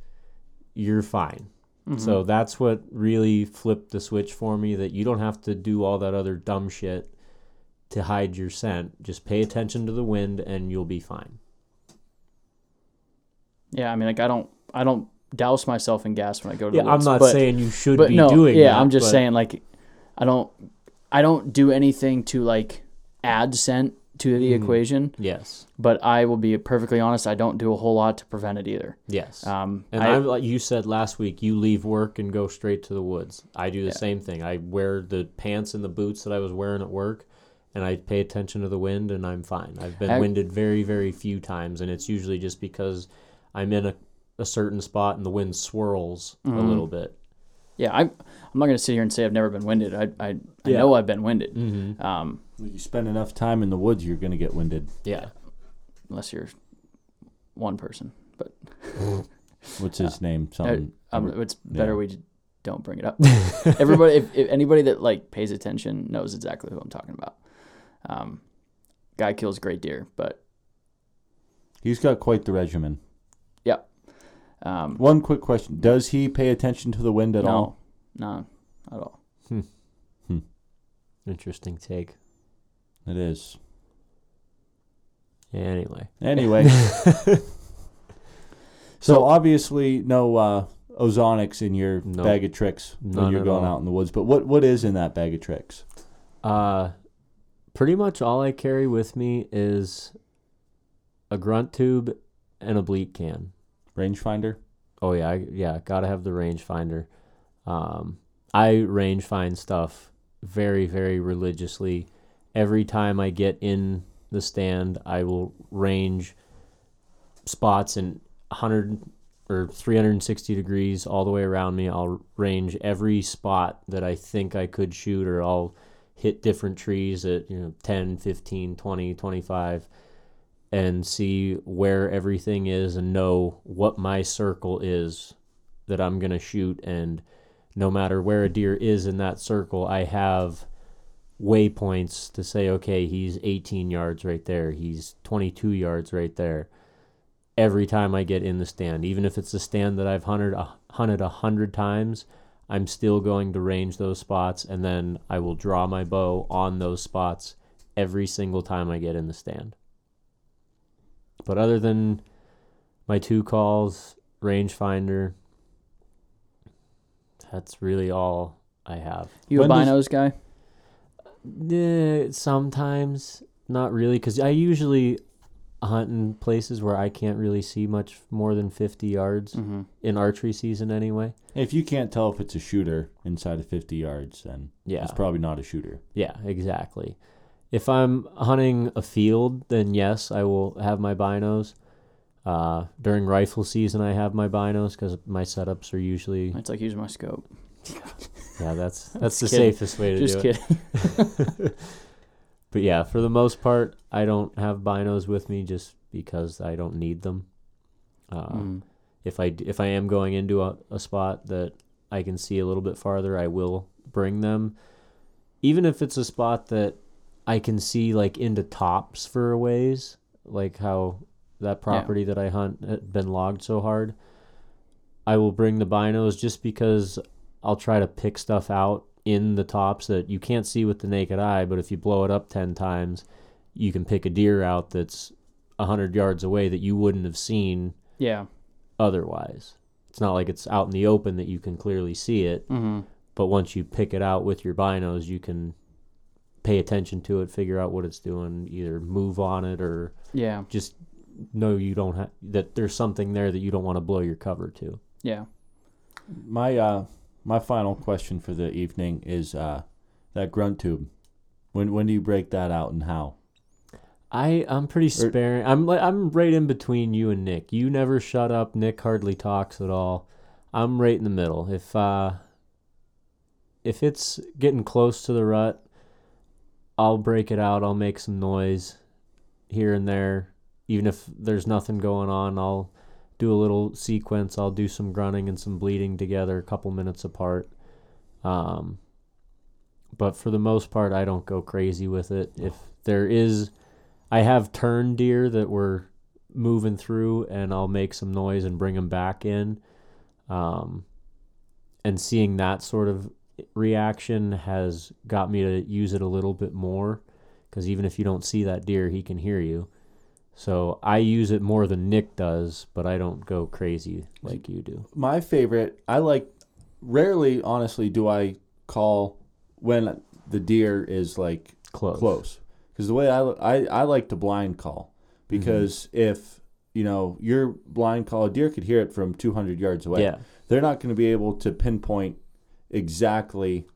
[0.73, 1.49] you're fine.
[1.89, 1.99] Mm-hmm.
[1.99, 5.83] So that's what really flipped the switch for me that you don't have to do
[5.83, 7.13] all that other dumb shit
[7.91, 9.03] to hide your scent.
[9.03, 11.39] Just pay attention to the wind and you'll be fine.
[13.73, 16.71] Yeah, I mean, like I don't, I don't douse myself in gas when I go
[16.71, 18.81] to Yeah, the I'm not but, saying you should but be no, doing yeah, that,
[18.81, 19.63] I'm just but- saying like,
[20.17, 20.51] I don't,
[21.11, 22.83] I don't do anything to like
[23.25, 24.63] add scent to the Mm-hmm.
[24.63, 25.67] equation, Yes.
[25.79, 28.67] but I will be perfectly honest, I don't do a whole lot to prevent it
[28.69, 28.97] either.
[29.09, 29.47] Yes.
[29.47, 32.83] Um, And I, I, like you said last week, you leave work and go straight
[32.85, 33.45] to the woods.
[33.57, 34.43] I do the same thing.
[34.43, 37.27] I wear the pants and the boots that I was wearing at work,
[37.75, 39.77] and I pay attention to the wind, and I'm fine.
[39.81, 43.09] I've been Ag- winded very, very few times, and it's usually just because
[43.55, 43.95] I'm in a,
[44.39, 46.59] a certain spot and the wind swirls Mm-hmm.
[46.59, 47.17] a little bit.
[47.77, 48.11] Yeah, I'm.
[48.55, 49.95] I'm not gonna sit here and say I've never been winded.
[49.95, 50.35] I, I, I
[50.67, 50.79] Yeah.
[50.79, 51.55] know I've been winded.
[51.55, 52.03] Mm-hmm.
[52.05, 54.89] Um, You spend enough time in the woods, you're gonna get winded.
[55.05, 55.31] Yeah.
[56.11, 56.49] unless you're
[57.55, 58.53] one person, but
[59.79, 60.49] What's his name?
[60.53, 60.93] uh, Something.
[61.13, 61.97] Um, Never- it's better yeah.
[61.97, 62.19] we
[62.63, 63.17] don't bring it up.
[63.81, 67.37] Everybody, if, if anybody that like pays attention knows exactly who I'm talking about.
[68.09, 68.41] Um,
[69.17, 70.43] guy kills great deer, but
[71.83, 73.01] He's got quite the regimen.
[74.65, 74.73] Yep.
[74.73, 77.79] Um, One quick question: Does he pay attention to the wind at no, all?
[78.17, 78.47] no,
[78.91, 79.19] No at all.
[81.25, 82.17] Interesting take.
[83.07, 83.57] It is.
[85.55, 86.67] Anyway, Anyway,
[89.01, 90.67] so obviously no uh,
[90.99, 92.23] ozonics in your No.
[92.25, 93.75] bag of tricks when None you're going all.
[93.75, 94.11] out in the woods.
[94.11, 95.85] But what what is in that bag of tricks?
[96.43, 96.91] uh,
[97.75, 100.13] pretty much all I carry with me is
[101.31, 102.17] a grunt tube
[102.61, 103.53] and a bleat can.
[103.97, 104.57] Rangefinder.
[105.01, 107.07] Oh yeah, I, yeah, gotta have the rangefinder.
[107.67, 108.19] Um,
[108.55, 110.11] I range find stuff
[110.43, 112.07] very, very religiously.
[112.55, 116.35] Every time I get in the stand, I will range
[117.45, 119.01] spots in 100
[119.49, 121.89] or 360 degrees all the way around me.
[121.89, 125.75] I'll range every spot that I think I could shoot, or I'll
[126.15, 129.89] hit different trees at you know 10, 15, 20, 25
[130.73, 135.35] and see where everything is and know what my circle is
[135.87, 136.81] that I'm going to shoot.
[136.83, 137.21] And
[137.77, 140.65] no matter where a deer is in that circle, I have
[141.41, 146.69] waypoints to say, okay, he's 18 yards right there, he's 22 yards right there.
[147.59, 150.55] Every time I get in the stand, even if it's a stand that I've hunted
[150.55, 152.25] a, hunted a hundred times,
[152.71, 156.79] I'm still going to range those spots, and then I will draw my bow on
[156.79, 157.57] those spots
[157.95, 159.77] every single time I get in the stand.
[161.45, 162.21] But other than
[163.09, 165.35] my two calls, rangefinder,
[167.51, 169.29] that's really all I have.
[169.49, 170.33] You a When does- binos guy?
[171.75, 175.19] Eh, sometimes not really, because I usually
[175.83, 179.83] hunt in places where I can't really see much more than 50 yards Mm-hmm.
[180.03, 181.35] in archery season anyway.
[181.57, 185.03] If you can't tell if it's a shooter inside of 50 yards, then Yeah.
[185.03, 185.99] it's probably not a shooter.
[186.15, 187.17] Yeah, exactly.
[187.73, 191.75] If I'm hunting a field, then yes, I will have my binos.
[192.45, 196.81] Uh, during rifle season, I have my binos because my setups are usually It's like
[196.81, 197.45] using my scope.
[198.61, 198.75] yeah.
[198.75, 199.73] That's that's the kidding.
[199.73, 200.53] safest way to Just do it.
[200.53, 201.73] Just kidding.
[202.73, 206.75] But yeah, for the most part, I don't have binos with me just because I
[206.75, 207.47] don't need them.
[208.31, 208.83] Uh, Mm.
[209.25, 211.75] If I if I am going into a, a spot that
[212.11, 214.77] I can see a little bit farther, I will bring them.
[215.61, 216.97] Even if it's a spot that
[217.47, 221.19] I can see like into tops for a ways, like how
[221.61, 224.15] that property that I hunt had been logged so hard.
[225.27, 227.19] I will bring the binos just because
[227.63, 231.07] I'll try to pick stuff out in the tops that you can't see with the
[231.07, 233.25] naked eye, but if you blow it up 10 times,
[233.75, 235.33] you can pick a deer out that's
[235.77, 238.47] 100 yards away that you wouldn't have seen Yeah.
[238.99, 239.75] otherwise.
[240.11, 243.01] It's not like it's out in the open that you can clearly see it, Mm-hmm.
[243.37, 245.75] but once you pick it out with your binos, you can
[246.63, 250.65] pay attention to it, figure out what it's doing, either move on it or Yeah.
[250.69, 250.95] just
[251.53, 254.37] know you don't have that there's something there that you don't want to blow your
[254.37, 255.01] cover to.
[255.23, 255.47] Yeah.
[256.47, 257.05] My uh,
[257.45, 259.83] my final question for the evening is uh,
[260.35, 261.09] that grunt tube.
[261.73, 263.35] When when do you break that out and how?
[264.31, 265.67] I I'm pretty Or- sparing.
[265.67, 267.73] I'm like I'm right in between you and Nick.
[267.73, 268.75] You never shut up.
[268.77, 270.29] Nick hardly talks at all.
[270.73, 271.73] I'm right in the middle.
[271.73, 272.35] If uh
[273.85, 275.85] if it's getting close to the rut,
[276.99, 277.83] I'll break it out.
[277.83, 278.99] I'll make some noise
[279.69, 280.53] here and there.
[280.89, 282.91] Even if there's nothing going on, I'll
[283.39, 284.59] do a little sequence.
[284.59, 287.71] I'll do some grunting and some bleeding together, a couple minutes apart.
[288.45, 288.99] Um,
[290.17, 292.53] but for the most part, I don't go crazy with it.
[292.57, 292.75] If
[293.05, 293.71] there is,
[294.31, 296.11] I have turned deer that were
[296.55, 299.81] moving through, and I'll make some noise and bring them back in.
[300.49, 301.07] Um,
[302.05, 303.31] and seeing that sort of
[303.75, 307.21] reaction has got me to use it a little bit more
[307.71, 309.89] because even if you don't see that deer, he can hear you.
[310.55, 314.83] So I use it more than Nick does, but I don't go crazy like you
[314.83, 315.07] do.
[315.15, 316.01] My favorite.
[316.07, 316.49] I like.
[317.01, 319.39] Rarely, honestly, do I call
[319.77, 322.19] when the deer is like Close.
[322.19, 322.59] close.
[322.93, 325.59] Because the way I, I I like to blind call mm-hmm.
[325.59, 326.61] because if
[326.95, 330.23] you know your blind call, a deer could hear it from 200 yards away.
[330.23, 330.37] Yeah.
[330.69, 332.37] they're not going to be able to pinpoint
[332.93, 333.87] exactly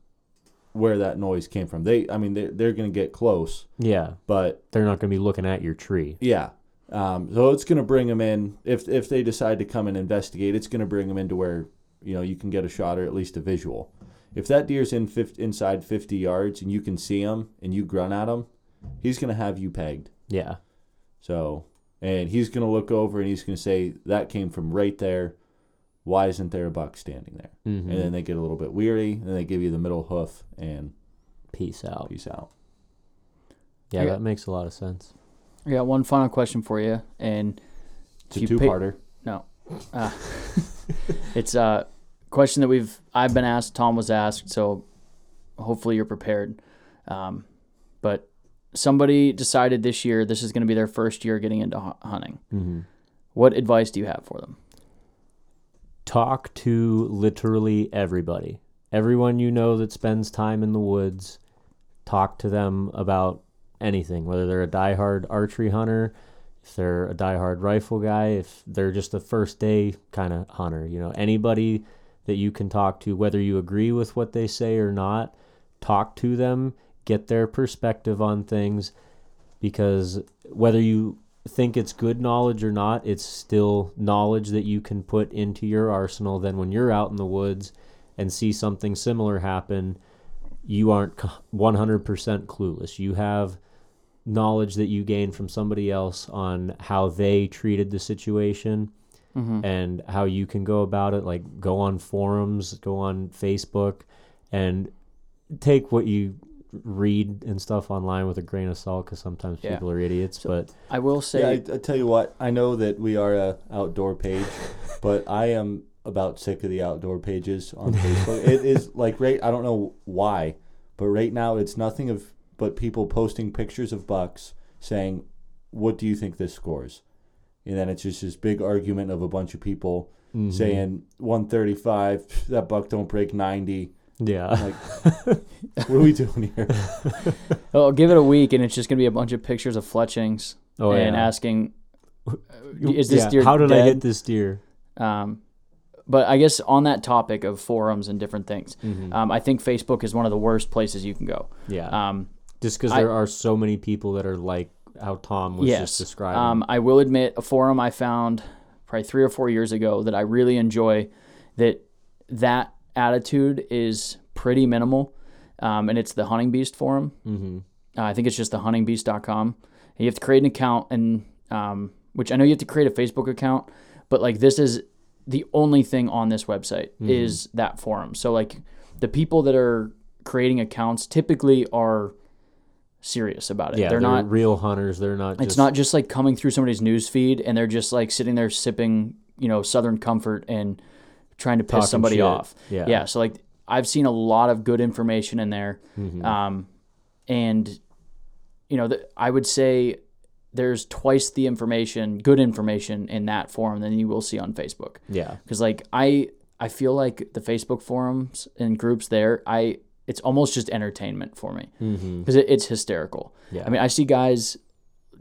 [0.73, 1.83] where that noise came from.
[1.83, 4.13] They, I mean, they they're going to get close, Yeah.
[4.27, 6.17] but They're not going to be looking at your tree.
[6.19, 6.49] yeah.
[6.89, 9.97] Um, so it's going to bring them in if if they decide to come and
[9.97, 10.55] investigate.
[10.55, 11.67] It's going to bring them into where
[12.01, 13.91] you know you can get a shot or at least a visual.
[14.35, 17.83] If that deer's in 50, inside 50 yards and you can see him and you
[17.83, 18.45] grunt at him,
[19.01, 20.11] he's going to have you pegged.
[20.29, 20.57] Yeah.
[21.19, 21.65] So,
[22.01, 24.97] and he's going to look over and he's going to say, that came from right
[24.97, 25.35] there.
[26.07, 27.51] Why isn't there a buck standing there?
[27.65, 27.89] Mhm.
[27.89, 30.43] And then they get a little bit weary, and they give you the middle hoof
[30.57, 30.93] and
[31.51, 32.09] Peace out.
[32.09, 32.49] peace out.
[33.91, 34.09] Yeah, Okay.
[34.11, 35.13] that makes a lot of sense.
[35.65, 37.59] I got one final question for you, and
[38.27, 38.95] It's a You two pay- parter.
[39.25, 39.43] no,
[39.93, 40.11] uh,
[41.35, 41.87] it's a
[42.29, 44.83] question that we've I've been asked, Tom was asked, so
[45.57, 46.61] hopefully you're prepared.
[47.07, 47.45] Um,
[48.01, 48.29] but
[48.73, 52.39] somebody decided this year this is going to be their first year getting into hunting.
[52.53, 52.79] Mm-hmm.
[53.33, 54.57] What advice do you have for them?
[56.07, 58.59] Talk to literally everybody.
[58.91, 61.37] Everyone you know that spends time in the woods,
[62.05, 63.43] talk to them about
[63.81, 66.15] anything, whether they're a diehard archery hunter,
[66.63, 70.87] if they're a diehard rifle guy, if they're just a first day kind of hunter,
[70.87, 71.83] you know, anybody
[72.25, 75.35] that you can talk to, whether you agree with what they say or not,
[75.81, 78.93] talk to them, get their perspective on things
[79.59, 85.03] because whether you think it's good knowledge or not, it's still knowledge that you can
[85.03, 86.39] put into your arsenal.
[86.39, 87.73] Then when you're out in the woods
[88.17, 89.97] and see something similar happen,
[90.65, 92.99] you aren't 100% clueless.
[92.99, 93.57] You have
[94.25, 98.91] knowledge that you gain from somebody else on how they treated the situation
[99.35, 99.63] mm-hmm.
[99.63, 101.23] and how you can go about it.
[101.23, 104.01] Like go on forums, go on Facebook,
[104.51, 104.91] and
[105.59, 106.35] take what you
[106.83, 109.75] read and stuff online with a grain of salt because sometimes Yeah.
[109.75, 110.39] people are idiots.
[110.43, 112.35] but I will say, Yeah, I, I tell you what.
[112.39, 114.45] I know that we are a outdoor page,
[115.01, 118.47] but I am about sick of the outdoor pages on Facebook.
[118.47, 119.39] it is like right.
[119.43, 120.55] I don't know why,
[120.97, 125.23] but right now it's nothing of but people posting pictures of bucks saying,
[125.71, 127.01] "What do you think this scores?"
[127.65, 130.51] And then it's just this big argument of a bunch of people Mm-hmm.
[130.51, 132.47] saying 135.
[132.49, 133.93] That buck don't break 90.
[134.19, 134.75] Yeah, Like,
[135.87, 136.67] what are we doing here?
[137.73, 139.75] oh, give it a week, and it's just going to be a bunch of pictures
[139.75, 141.27] of fletchings oh and yeah.
[141.27, 141.73] asking,
[142.81, 144.61] "Is this Yeah, deer How did I dead?" hit this deer?
[144.97, 145.41] Um,
[146.07, 149.13] but I guess on that topic of forums and different things, Mm-hmm.
[149.13, 151.49] um, I think Facebook is one of the worst places you can go.
[151.67, 152.29] Yeah, Um,
[152.61, 155.81] just because I- there are so many people that are like how Tom was yes.
[155.81, 156.39] just describing.
[156.41, 158.41] Um, I will admit a forum I found
[158.87, 161.09] probably three or four years ago that I really enjoy.
[161.57, 161.81] That
[162.29, 165.13] that attitude is pretty minimal,
[165.59, 167.11] um, and it's the Hunting Beast forum.
[167.25, 167.59] mm-hmm.
[167.97, 169.47] Uh, I think it's just the huntingbeast.com.
[169.47, 169.55] And
[169.97, 172.87] you have to create an account, and um, which I know you have to create
[172.87, 173.69] a Facebook account,
[174.09, 174.83] but like this is
[175.25, 177.09] the only thing on this website Mm-hmm.
[177.09, 178.13] is that forum.
[178.13, 178.61] So like
[178.99, 179.91] the people that are
[180.25, 182.13] creating accounts typically are
[183.01, 183.79] serious about it.
[183.79, 184.29] Yeah, they're, not.
[184.29, 184.99] real hunters.
[184.99, 185.33] They're not.
[185.41, 188.35] It's just, not just like coming through somebody's news feed and they're just like sitting
[188.35, 190.81] there sipping, you know, Southern Comfort and
[191.37, 192.23] trying to piss Talking somebody shit.
[192.23, 192.55] off.
[192.69, 192.85] Yeah.
[192.87, 193.05] Yeah.
[193.05, 193.35] So like
[193.67, 195.79] I've seen a lot of good information in there.
[195.97, 196.23] Mm-hmm.
[196.23, 196.67] Um,
[197.27, 197.79] and
[198.69, 199.97] you know, the, I would say
[200.53, 204.97] there's twice the information, good information in that forum than you will see on Facebook.
[205.07, 210.21] Yeah, Because like I, I feel like the Facebook forums and groups there, I it's
[210.21, 212.21] almost just entertainment for me mm-hmm.
[212.21, 213.35] because it, it's hysterical.
[213.51, 213.63] Yeah.
[213.65, 214.57] I mean, I see guys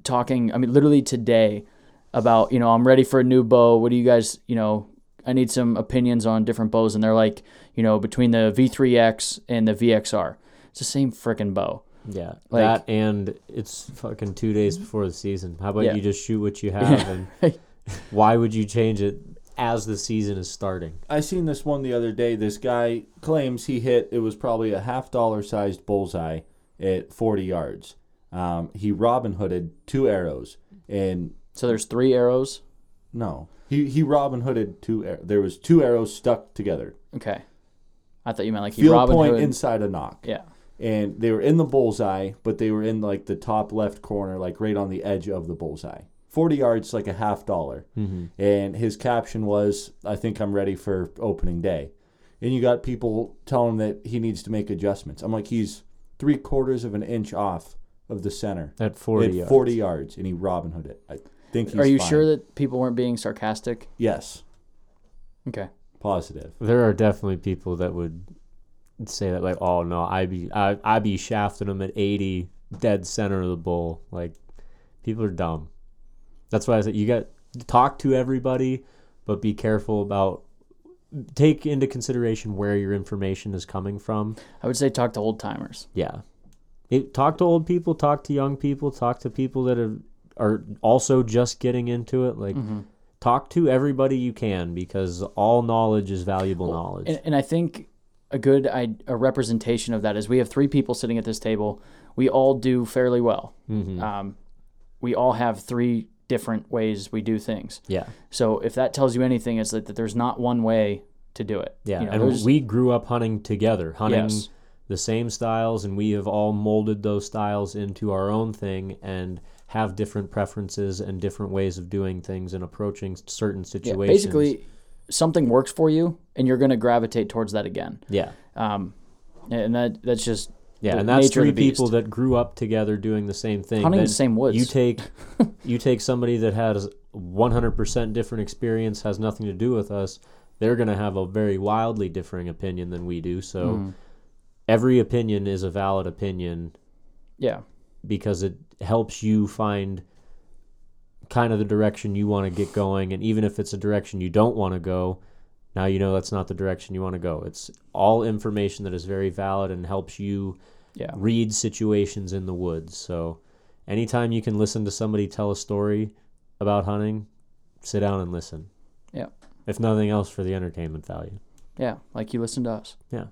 [0.04, 0.52] talking.
[0.54, 1.64] I mean, literally today
[2.14, 3.76] about you know I'm ready for a new bow.
[3.76, 4.88] What do you guys you know?
[5.26, 7.42] I need some opinions on different bows, and they're like
[7.74, 10.36] you know between the V3X and the VXR,
[10.70, 11.82] it's the same freaking bow.
[12.08, 12.34] yeah.
[12.50, 15.58] Like- that and it's fucking two days before the season.
[15.60, 15.94] How about Yeah.
[15.94, 17.26] you just shoot what you have and
[18.10, 19.20] why would you change it
[19.58, 20.98] as the season is starting?
[21.10, 22.36] I seen this one the other day.
[22.36, 26.40] This guy claims he hit it was probably a half dollar sized bullseye
[26.78, 27.96] at 40 yards.
[28.32, 30.58] Um, he Robin Hooded two arrows,
[30.88, 32.60] and So there's three arrows.
[33.12, 35.06] no, he he Robin Hooded two.
[35.06, 36.94] Ar- there was two arrows stuck together.
[37.14, 37.42] Okay,
[38.24, 39.42] I thought you meant like he Field Robin point Hood.
[39.42, 40.24] inside a nock.
[40.26, 40.42] yeah.
[40.78, 44.38] and they were in the bullseye, but they were in like the top left corner,
[44.38, 46.02] like right on the edge of the bullseye.
[46.28, 47.86] 40 yards, like a half dollar.
[47.96, 48.26] Mm-hmm.
[48.38, 51.92] And his caption was, I think I'm ready for opening day.
[52.42, 55.22] And you got people telling him that he needs to make adjustments.
[55.22, 55.82] I'm like, he's
[56.18, 57.76] three quarters of an inch off
[58.10, 59.28] of the center At forty.
[59.28, 59.48] at yards.
[59.48, 61.00] 40 yards, and he Robin Hood it.
[61.08, 61.16] I
[61.56, 62.08] think he's Are you fine.
[62.08, 63.88] sure that people weren't being sarcastic?
[63.96, 64.42] Yes,
[65.48, 65.68] Okay.
[66.00, 66.52] positive.
[66.60, 68.24] There are definitely people that would
[69.06, 73.06] say that like, oh no, I be I I be shafting them at eighty, dead
[73.06, 74.02] center of the bull.
[74.10, 74.34] Like,
[75.02, 75.68] people are dumb.
[76.50, 77.26] That's why I said you got
[77.66, 78.84] talk to everybody,
[79.24, 80.42] but be careful about
[81.34, 84.36] take into consideration where your information is coming from.
[84.62, 85.88] I would say talk to old timers.
[85.94, 86.20] Yeah,
[86.90, 89.96] it, talk to old people, talk to young people, talk to people that are
[90.36, 92.36] are also just getting into it.
[92.36, 92.56] Like,
[93.20, 97.08] talk to everybody you can because all knowledge is valuable knowledge.
[97.08, 97.88] And, and I think
[98.30, 101.38] a good I, a representation of that is we have three people sitting at this
[101.38, 101.82] table.
[102.16, 103.54] We all do fairly well.
[103.70, 104.02] Mm-hmm.
[104.02, 104.36] Um,
[105.00, 107.80] we all have three different ways we do things.
[107.86, 108.06] Yeah.
[108.30, 111.02] So if that tells you anything, it's that, that there's not one way
[111.34, 111.76] to do it.
[111.84, 112.00] Yeah.
[112.00, 114.48] You know, and there's- we grew up hunting together, hunting Yes.
[114.88, 119.40] the same styles, and we have all molded those styles into our own thing and
[119.66, 124.24] have different preferences and different ways of doing things and approaching certain yeah, situations.
[124.24, 124.66] basically
[125.10, 128.00] something works for you, and you're going to gravitate towards that again.
[128.08, 128.32] yeah.
[128.54, 128.94] Um,
[129.50, 130.50] and that that's just
[130.80, 133.82] Yeah, and that's three people that grew up together doing the same thing.
[133.82, 134.56] Hunting the same woods.
[134.56, 135.00] You take
[135.64, 140.18] you take somebody that has 100% different experience, has nothing to do with us.
[140.58, 143.40] They're going to have a very wildly differing opinion than we do.
[143.40, 143.90] So Mm-hmm.
[144.68, 146.74] every opinion is a valid opinion
[147.38, 147.60] yeah,
[148.06, 150.02] because it helps you find
[151.28, 154.20] kind of the direction you want to get going and even if it's a direction
[154.20, 155.18] you don't want to go
[155.76, 157.42] now you know that's not the direction you want to go.
[157.46, 160.56] It's all information that is very valid and helps you
[160.94, 162.96] yeah, read situations in the woods.
[162.96, 163.40] So
[163.86, 166.10] anytime you can listen to somebody tell a story
[166.60, 167.26] about hunting
[167.82, 168.68] sit down and listen.
[169.12, 169.26] Yeah,
[169.66, 171.38] if nothing else for the entertainment value.
[171.78, 171.96] Yeah.
[172.14, 172.96] Like you listen to us.
[173.10, 173.26] yeah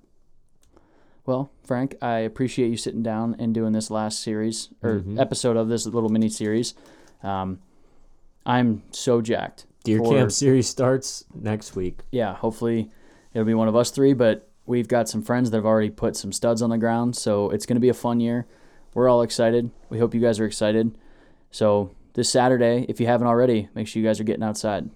[1.26, 5.18] Well, Frank, I appreciate you sitting down and doing this last series or Mhm.
[5.18, 6.74] episode of this little mini series.
[7.22, 7.60] Um,
[8.46, 9.66] I'm so jacked.
[9.84, 12.90] deer for- camp series starts next week Yeah, hopefully
[13.34, 16.16] it'll be one of us three, but we've got some friends that have already put
[16.16, 18.46] some studs on the ground, so it's going to be a fun year.
[18.94, 19.70] We're all excited.
[19.90, 20.96] We hope you guys are excited.
[21.50, 24.88] So this Saturday, if you haven't already, make sure you guys are getting outside.